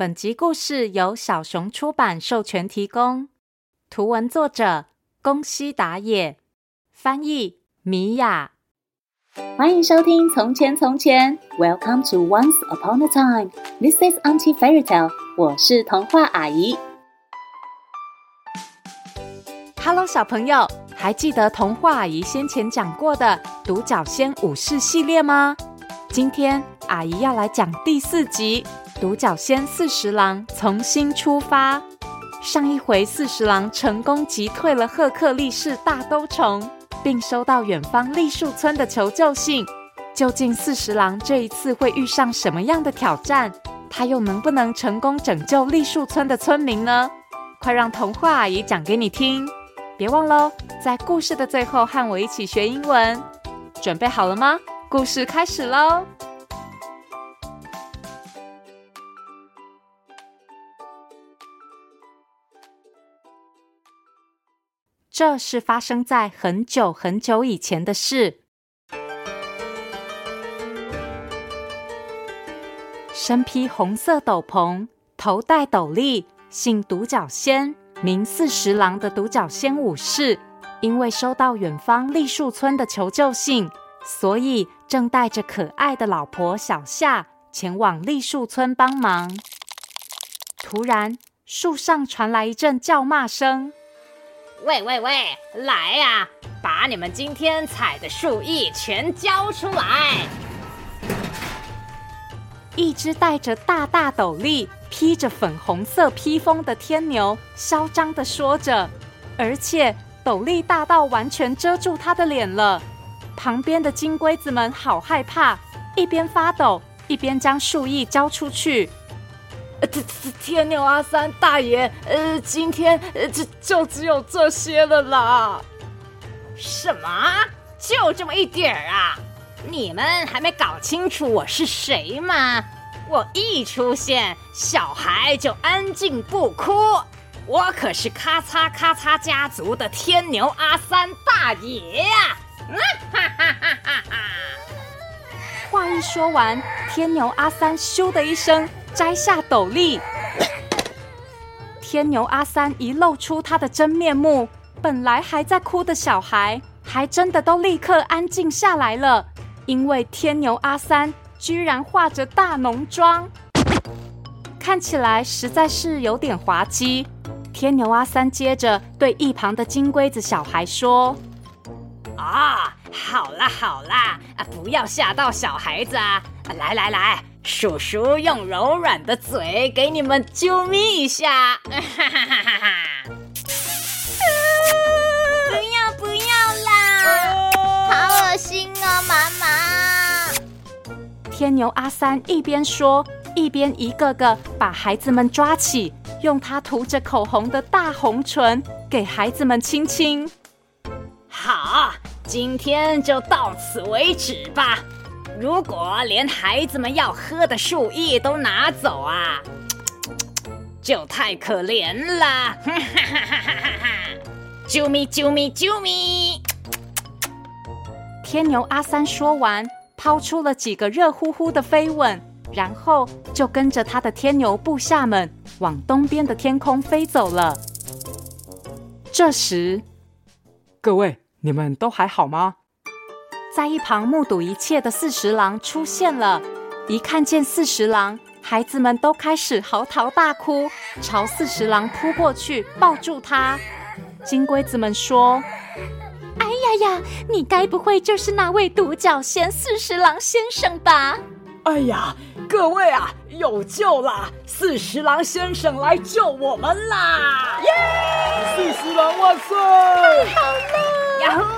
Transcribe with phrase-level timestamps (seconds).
[0.00, 3.28] 本集故事由小熊出版授权提供，
[3.90, 4.86] 图文作者
[5.20, 6.38] 宫西达也，
[6.90, 8.52] 翻译米雅。
[9.58, 13.50] 欢迎收听《从前从前》，Welcome to Once Upon a Time。
[13.78, 15.10] This is Auntie Fairy Tale。
[15.36, 16.78] 我是童话阿姨。
[19.84, 25.54] Hello，小朋友，还记得童话阿姨先前讲过的独角仙武士系列吗？
[26.08, 28.64] 今天阿姨要来讲第四集。
[29.00, 31.80] 独角仙四十郎重新出发。
[32.42, 36.62] 上一回，四十郎成功击退了赫克力士大兜虫，
[37.02, 39.64] 并收到远方栗树村的求救信。
[40.14, 43.50] 究竟四十郎这一次会遇上什么样的挑战？
[43.88, 47.10] 他又能不能成功拯救栗树村的村民呢？
[47.60, 49.48] 快让童话阿姨讲给你听！
[49.96, 53.18] 别忘喽，在故事的最后和我一起学英文。
[53.80, 54.58] 准备好了吗？
[54.90, 56.04] 故事开始喽！
[65.12, 68.42] 这是发生在很久很久以前的事。
[73.12, 80.38] 身披红色斗篷、头戴斗笠、姓独角仙、名四十郎的独角仙武士，
[80.80, 83.68] 因为收到远方栗树村的求救信，
[84.04, 89.30] 所以正带着可爱的老婆小夏前往栗树村帮忙。
[90.62, 93.72] 突然，树上传来一阵叫骂声。
[94.62, 95.10] 喂喂喂，
[95.54, 96.28] 来呀、
[96.62, 100.26] 把你们今天采的树艺全交出来！
[102.76, 108.88] 一只戴着大大斗笠、披着粉红色披风的天牛嚣张的说着，
[109.38, 112.82] 而且斗笠大到完全遮住他的脸了。
[113.34, 115.58] 旁边的金龟子们好害怕，
[115.96, 118.90] 一边发抖，一边将树艺交出去。
[119.86, 125.60] 这这天牛阿三大爷，呃，今天呃，就就只有这些了啦。
[126.56, 127.08] 什么？
[127.78, 129.18] 就这么一点儿啊？
[129.68, 132.62] 你们还没搞清楚我是谁吗？
[133.08, 136.72] 我一出现，小孩就安静不哭。
[137.46, 142.36] 我可是咔嚓咔嚓家族的天牛阿三大爷呀！
[142.68, 142.76] 嗯
[143.12, 144.16] 哈哈哈哈哈！
[145.70, 146.62] 话一说完，
[146.92, 148.68] 天牛阿三咻的一声。
[148.94, 150.00] 摘下斗笠，
[151.80, 154.48] 天牛阿三一露出他的真面目，
[154.82, 159.24] 本来还在哭的小孩，还真的都立刻安静下来了，
[159.66, 163.28] 因为天牛阿三居然化着大浓妆，
[164.58, 167.06] 看起来实在是有点滑稽。
[167.52, 171.16] 天牛阿三接着对一旁的金龟子小孩说
[172.16, 176.22] ：“啊，好啦好啦，啊，不要吓到小孩子啊，
[176.58, 182.68] 来来来。”叔叔用柔软的嘴给你们啾咪一下，哈哈哈哈哈！
[185.48, 186.32] 不要不要
[186.64, 187.50] 啦，
[187.90, 189.46] 好恶心哦，妈妈！
[191.30, 200.30] 天牛阿三一边说，一边一个个把孩子们抓起，用他涂着口红的大红唇给孩子们亲亲。
[201.28, 201.92] 好，
[202.26, 204.78] 今天就到此为止吧。
[205.40, 209.40] 如果连孩子们要喝的树叶都拿走啊，
[210.82, 212.26] 就太可怜了！
[212.62, 213.88] 哈哈哈哈哈！
[214.68, 216.42] 啾咪啾咪啾咪！
[218.22, 222.20] 天牛阿三说完，抛出了几个热乎乎的飞吻，
[222.52, 227.56] 然后就跟着他的天牛部下们往东边的天空飞走了。
[229.10, 229.80] 这时，
[230.82, 232.56] 各位，你们都还好吗？
[233.54, 236.40] 在一旁目睹一切的四十郎出现了，
[236.86, 240.70] 一看见四十郎，孩子们都开始嚎啕大哭，
[241.02, 243.58] 朝四十郎扑过去抱住他。
[244.24, 245.42] 金龟子们说
[246.38, 251.18] ：“哎呀呀，你该不会就是那位独角仙四十郎先生吧？”
[251.64, 252.14] 哎呀，
[252.48, 254.30] 各位啊，有救啦！
[254.46, 257.60] 四十郎先生来救我们啦！
[257.64, 257.70] 耶！
[258.56, 259.56] 四十郎万岁！
[260.26, 261.20] 太好了！
[261.20, 261.49] 呀呼！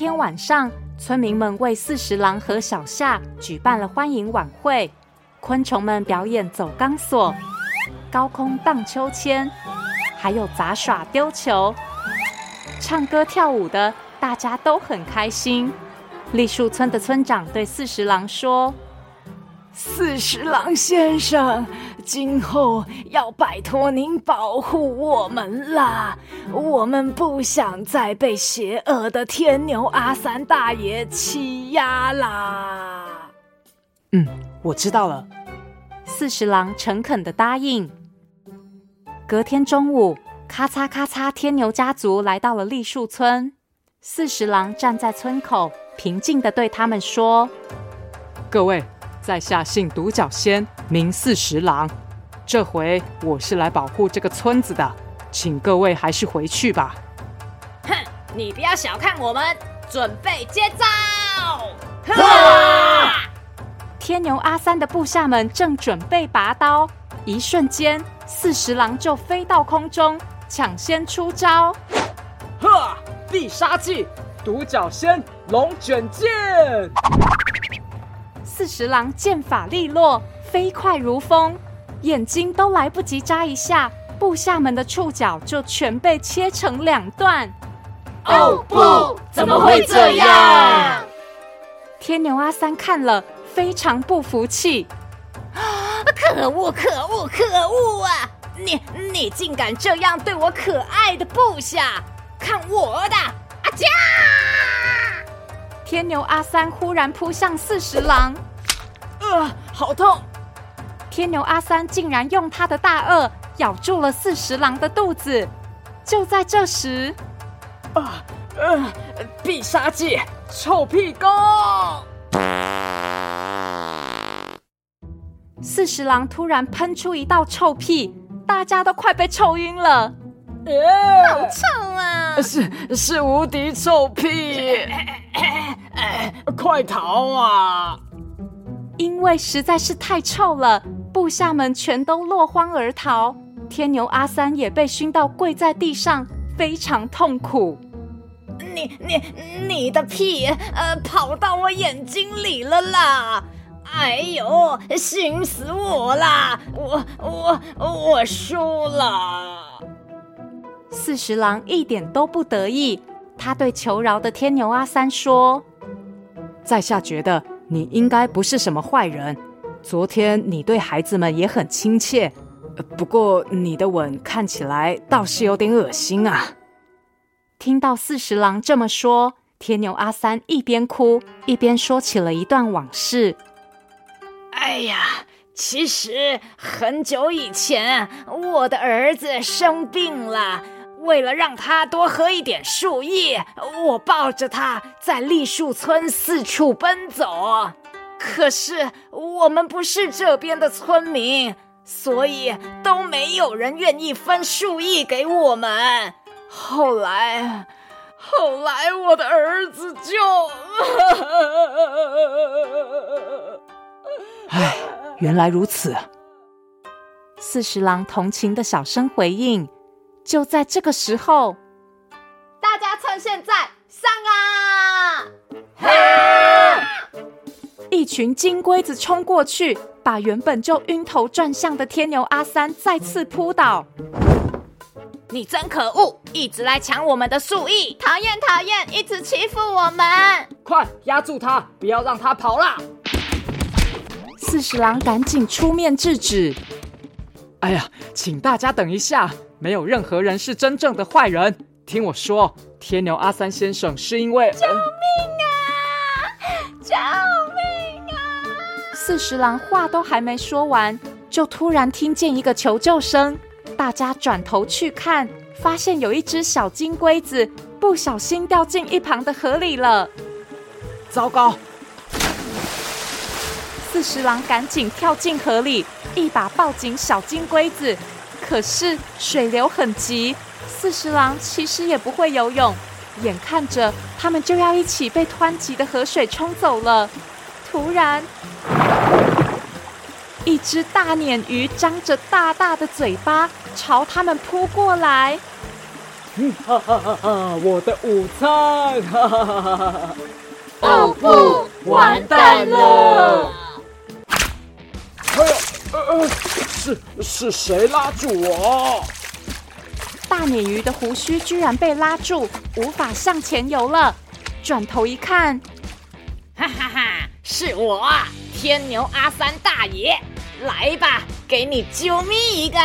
[0.00, 4.90] 天晚上，村民们为四十郎和小夏举办了欢迎晚会。
[5.40, 7.34] 昆虫们表演走钢索、
[8.10, 9.50] 高空荡秋千，
[10.16, 11.74] 还有杂耍丢球、
[12.80, 15.70] 唱歌跳舞的，大家都很开心。
[16.32, 18.72] 栗树村的村长对四十郎说
[19.74, 21.66] ：“四十郎先生。”
[22.10, 26.18] 今后要拜托您保护我们啦！
[26.52, 33.06] 我们不想再被邪恶的天牛阿三大爷欺压啦。
[34.10, 34.26] 嗯，
[34.60, 35.24] 我知道了。
[36.04, 37.88] 四十郎诚恳的答应。
[39.28, 40.18] 隔天中午，
[40.48, 43.52] 咔嚓咔嚓，天牛家族来到了栗树村。
[44.00, 47.48] 四十郎站在村口，平静的对他们说
[48.50, 48.82] ：“各位，
[49.20, 51.88] 在下姓独角仙，名四十郎。
[52.46, 54.92] 这回我是来保护这个村子的，
[55.30, 56.94] 请各位还是回去吧。”
[57.86, 57.94] 哼，
[58.34, 59.56] 你不要小看我们，
[59.88, 60.86] 准备接招！
[63.98, 66.88] 天牛阿三的部下们正准备拔刀，
[67.24, 70.18] 一瞬间，四十郎就飞到空中，
[70.48, 71.72] 抢先出招。
[72.60, 72.96] 呵，
[73.30, 74.08] 必杀技，
[74.44, 76.28] 独角仙龙卷剑。
[78.60, 80.22] 四十郎剑法利落，
[80.52, 81.56] 飞快如风，
[82.02, 87.50] 眼睛都来不及眨一下，部下们的触角就全被切成两段。
[88.26, 91.02] 哦不，怎么会这样？
[91.98, 93.24] 天牛阿三看了。
[93.54, 94.86] 非常不服气，
[96.14, 96.70] 可恶！
[96.70, 97.26] 可恶！
[97.28, 98.28] 可恶啊！
[98.58, 98.78] 你
[99.10, 101.94] 你竟敢这样对我可爱的部下！
[102.38, 103.16] 看我的！
[103.16, 103.86] 啊加！
[105.82, 108.32] 天牛阿三忽然扑向四十郎，
[109.32, 110.20] 呃，好痛！
[111.08, 115.46] 天牛阿三竟然用他的大颚咬住了四十郎的肚子。
[116.04, 117.14] 就在这时，
[117.94, 118.24] 啊，
[118.56, 118.84] 呃，
[119.44, 120.18] 必杀技，
[120.50, 121.28] 臭屁功！
[125.62, 128.12] 四十郎突然喷出一道臭屁，
[128.46, 130.12] 大家都快被臭晕了。
[130.66, 132.42] 呃、好臭啊！
[132.42, 134.78] 是是无敌臭屁！
[136.56, 137.98] 快逃啊！
[139.00, 143.34] 因为实在是太臭了，部下们全都落荒而逃。
[143.66, 146.26] 天牛阿三也被熏到跪在地上，
[146.58, 147.78] 非常痛苦。
[148.74, 149.22] 你你
[149.66, 150.44] 你的屁，
[150.74, 153.42] 呃，跑到我眼睛里了啦！
[153.90, 156.60] 哎呦，熏死我啦！
[156.76, 159.80] 我我我输了。
[160.90, 163.00] 四十郎一点都不得意，
[163.38, 165.62] 他对求饶的天牛阿三说
[166.62, 169.36] ：“在下觉得你应该不是什么坏人。
[169.80, 172.30] 昨天你对孩子们也很亲切，
[172.98, 176.52] 不过你的吻看起来倒是有点恶心啊。”
[177.58, 183.36] 听到四十郎这么说，天牛阿三一边哭一边说起了一段往事。
[184.50, 184.98] 哎呀，
[185.54, 190.62] 其实很久以前，我的儿子生病了。
[191.00, 193.44] 为了让他多喝一点树叶，
[193.84, 197.70] 我抱着他在栗树村四处奔走。
[198.18, 201.54] 可是我们不是这边的村民，
[201.84, 206.12] 所以都没有人愿意分树叶给我们。
[206.48, 207.66] 后来，
[208.16, 210.10] 后来我的儿子就
[214.50, 214.76] 唉，
[215.18, 215.96] 原来如此。
[217.38, 219.66] 四十郎同情的小声回应。
[220.24, 221.56] 就在这个时候，
[222.60, 223.52] 大家趁现在
[223.88, 225.26] 上啊！
[225.80, 225.88] 啊
[227.90, 233.84] 一群金龟子冲过去，把原本就晕头转向的天牛阿三再次扑倒。
[235.30, 240.06] 你真可恶，一直来抢我们的树叶，讨厌讨厌，一直欺负我们！
[240.62, 242.76] 快压住他，不要让他跑了！
[244.38, 246.54] 四十郎赶紧出面制止。
[247.60, 249.30] 哎呀，请大家等一下。
[249.60, 251.54] 没有任何人是真正的坏人。
[251.84, 254.50] 听我说，天牛阿三先生是因为……
[254.52, 254.74] 救命
[255.44, 255.52] 啊！
[256.82, 256.94] 救
[257.54, 258.18] 命啊！
[258.94, 260.98] 四十郎话都还没说完，
[261.28, 263.38] 就突然听见一个求救声。
[263.76, 265.28] 大家转头去看，
[265.60, 267.46] 发现有一只小金龟子
[267.78, 270.08] 不小心掉进一旁的河里了。
[271.10, 271.54] 糟糕！
[273.92, 277.94] 四十郎赶紧跳进河里，一把抱紧小金龟子。
[278.50, 280.34] 可是水流很急，
[280.66, 282.74] 四十郎其实也不会游泳，
[283.22, 287.08] 眼看着他们就要一起被湍急的河水冲走了。
[287.70, 288.20] 突然，
[290.44, 295.38] 一只大鲶鱼张着大大的嘴巴朝他们扑过来。
[296.34, 297.54] 嗯，哈哈哈哈！
[297.62, 299.00] 我的午餐！
[299.02, 300.14] 哈哈哈哈哈！
[300.80, 303.52] 哦不，完蛋了！
[305.36, 305.54] 哎呀，
[305.92, 306.28] 呃呃。
[306.80, 309.04] 是是谁拉住我？
[310.30, 314.14] 大鲶鱼的胡须居然被拉住，无法向前游了。
[314.62, 315.60] 转头一看，
[316.56, 318.10] 哈哈哈，是我
[318.54, 320.18] 天牛阿三大爷，
[320.62, 322.78] 来吧，给你救命一个！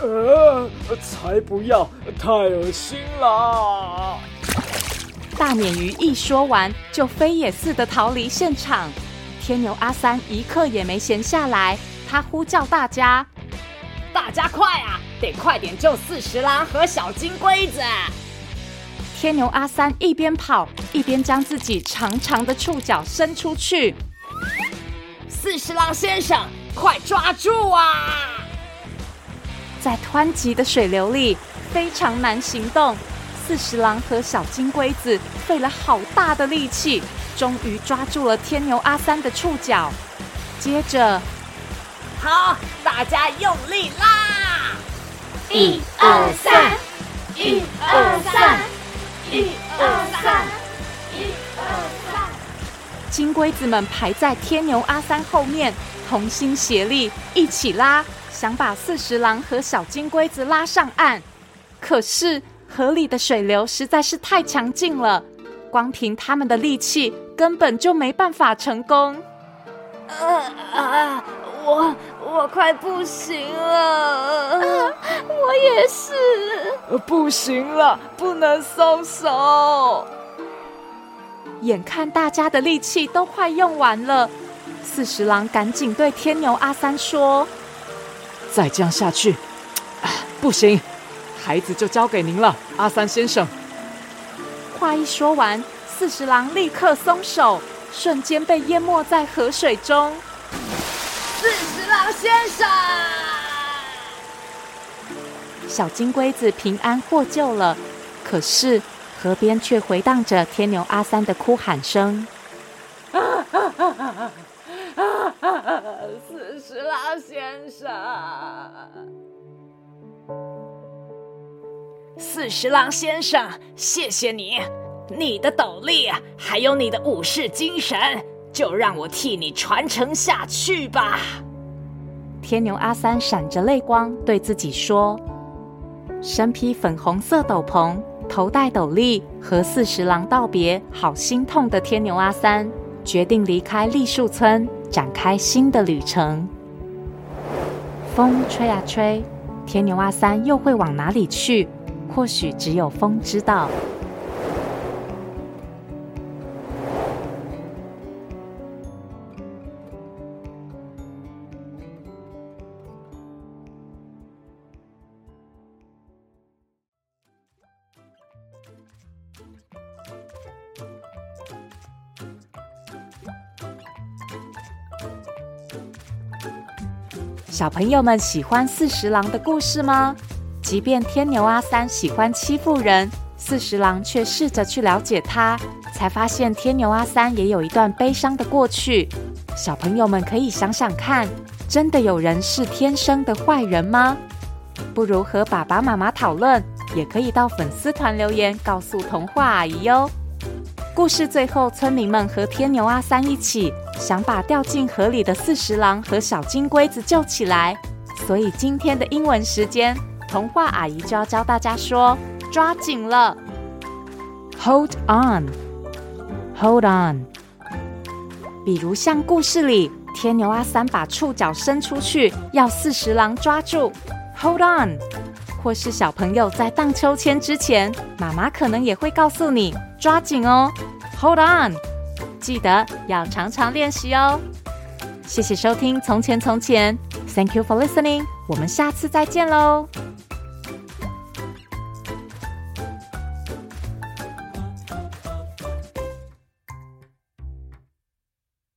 [0.00, 0.70] 呃，
[1.02, 1.86] 才不要，
[2.18, 4.18] 太恶心了！
[5.36, 8.90] 大鲶鱼一说完，就飞也似的逃离现场。
[9.46, 11.78] 天牛阿三一刻也没闲下来，
[12.10, 13.24] 他呼叫大家
[14.12, 17.80] ：“大家快啊，得快点救四十郎和小金龟子！”
[19.16, 23.94] 天牛阿三一边跑一边将自己长长的触角伸出去。
[25.28, 28.42] 四十郎先生，快抓住啊！
[29.80, 31.38] 在湍急的水流里，
[31.72, 32.96] 非常难行动。
[33.46, 37.00] 四十郎和小金龟子费了好大的力气，
[37.36, 39.92] 终于抓住了天牛阿三的触角。
[40.58, 41.20] 接着，
[42.20, 44.06] 好，大家用力拉！
[45.50, 46.72] 一二三，
[47.36, 48.58] 一二三，
[49.30, 50.46] 一二三，
[51.14, 51.62] 一二
[52.10, 52.28] 三。
[53.10, 55.72] 金龟子们排在天牛阿三后面，
[56.08, 61.22] 同心协力，一起拉，想把四十郎和小金龟子拉上岸。
[61.80, 65.22] 可是，河里的水流实在是太强劲了，
[65.66, 69.16] 光凭他们的力气根本就没办法成功。
[70.08, 71.24] 啊啊！
[71.64, 74.92] 我我快不行了，啊，
[75.26, 76.14] 我也是。
[77.06, 80.06] 不行了，不能松手。
[81.62, 84.30] 眼看大家的力气都快用完了，
[84.84, 87.48] 四十郎赶紧对天牛阿三说
[88.54, 89.32] ：“再这样下去，
[90.02, 90.06] 啊，
[90.40, 90.80] 不行。”
[91.44, 93.44] 孩子就交给您了，阿三先生。
[94.78, 97.60] 话一说完，四十郎立刻松手，
[97.92, 100.12] 瞬间被淹没在河水中。
[101.40, 102.68] 四十郎先生，
[105.68, 107.76] 小金龟子平安获救了，
[108.24, 108.80] 可是
[109.22, 112.26] 河边却回荡着天牛阿三的哭喊声。
[116.28, 117.90] 四十郎先生。
[122.28, 124.58] 四十郎先生，谢谢你，
[125.16, 127.96] 你的斗笠还有你的武士精神，
[128.52, 131.20] 就让我替你传承下去吧。
[132.42, 135.18] 天牛阿三闪着泪光，对自己说
[136.20, 137.96] ：“身披粉红色斗篷，
[138.28, 142.68] 头戴斗笠，和四十郎道别，好心痛的天牛阿三
[143.04, 146.46] 决定离开栗树村，展开新的旅程。
[148.16, 149.22] 风吹啊吹，
[149.64, 151.68] 天牛阿三又会往哪里去？”
[152.16, 153.68] 或许只有风知道。
[177.48, 180.16] 小朋友们喜欢四十郎的故事吗？
[180.66, 185.56] 即便天牛阿三喜欢欺负人，四十郎却试着去了解他，
[185.94, 189.08] 才发现天牛阿三也有一段悲伤的过去。
[189.56, 191.28] 小朋友们可以想想看，
[191.68, 194.16] 真的有人是天生的坏人吗？
[194.92, 196.60] 不如和爸爸妈妈讨论，
[196.96, 200.10] 也可以到粉丝团留言告诉童话阿姨哟。
[200.96, 207.78] 故事最后，村民们和天牛阿三一起想把掉进河里的四十郎和小金龟子救起来，
[208.26, 209.96] 所以今天的英文时间。
[210.28, 212.16] 童话阿姨就要教大家说
[212.52, 213.36] ：“抓紧了
[214.58, 217.24] ，hold on，hold on。”
[218.64, 223.92] 比如像故事里，天牛阿三把触角伸出去，要四十郎抓住
[224.36, 224.98] ，hold on。
[225.62, 230.70] 或是小朋友在荡秋千之前，妈妈可能也会告诉你：“抓紧哦
[231.20, 231.72] ，hold on。”
[232.40, 234.38] 记得要常常练习哦。
[235.26, 236.96] 谢谢收听《从前从前》
[237.34, 238.24] ，Thank you for listening。
[238.48, 239.88] 我们下次再见喽。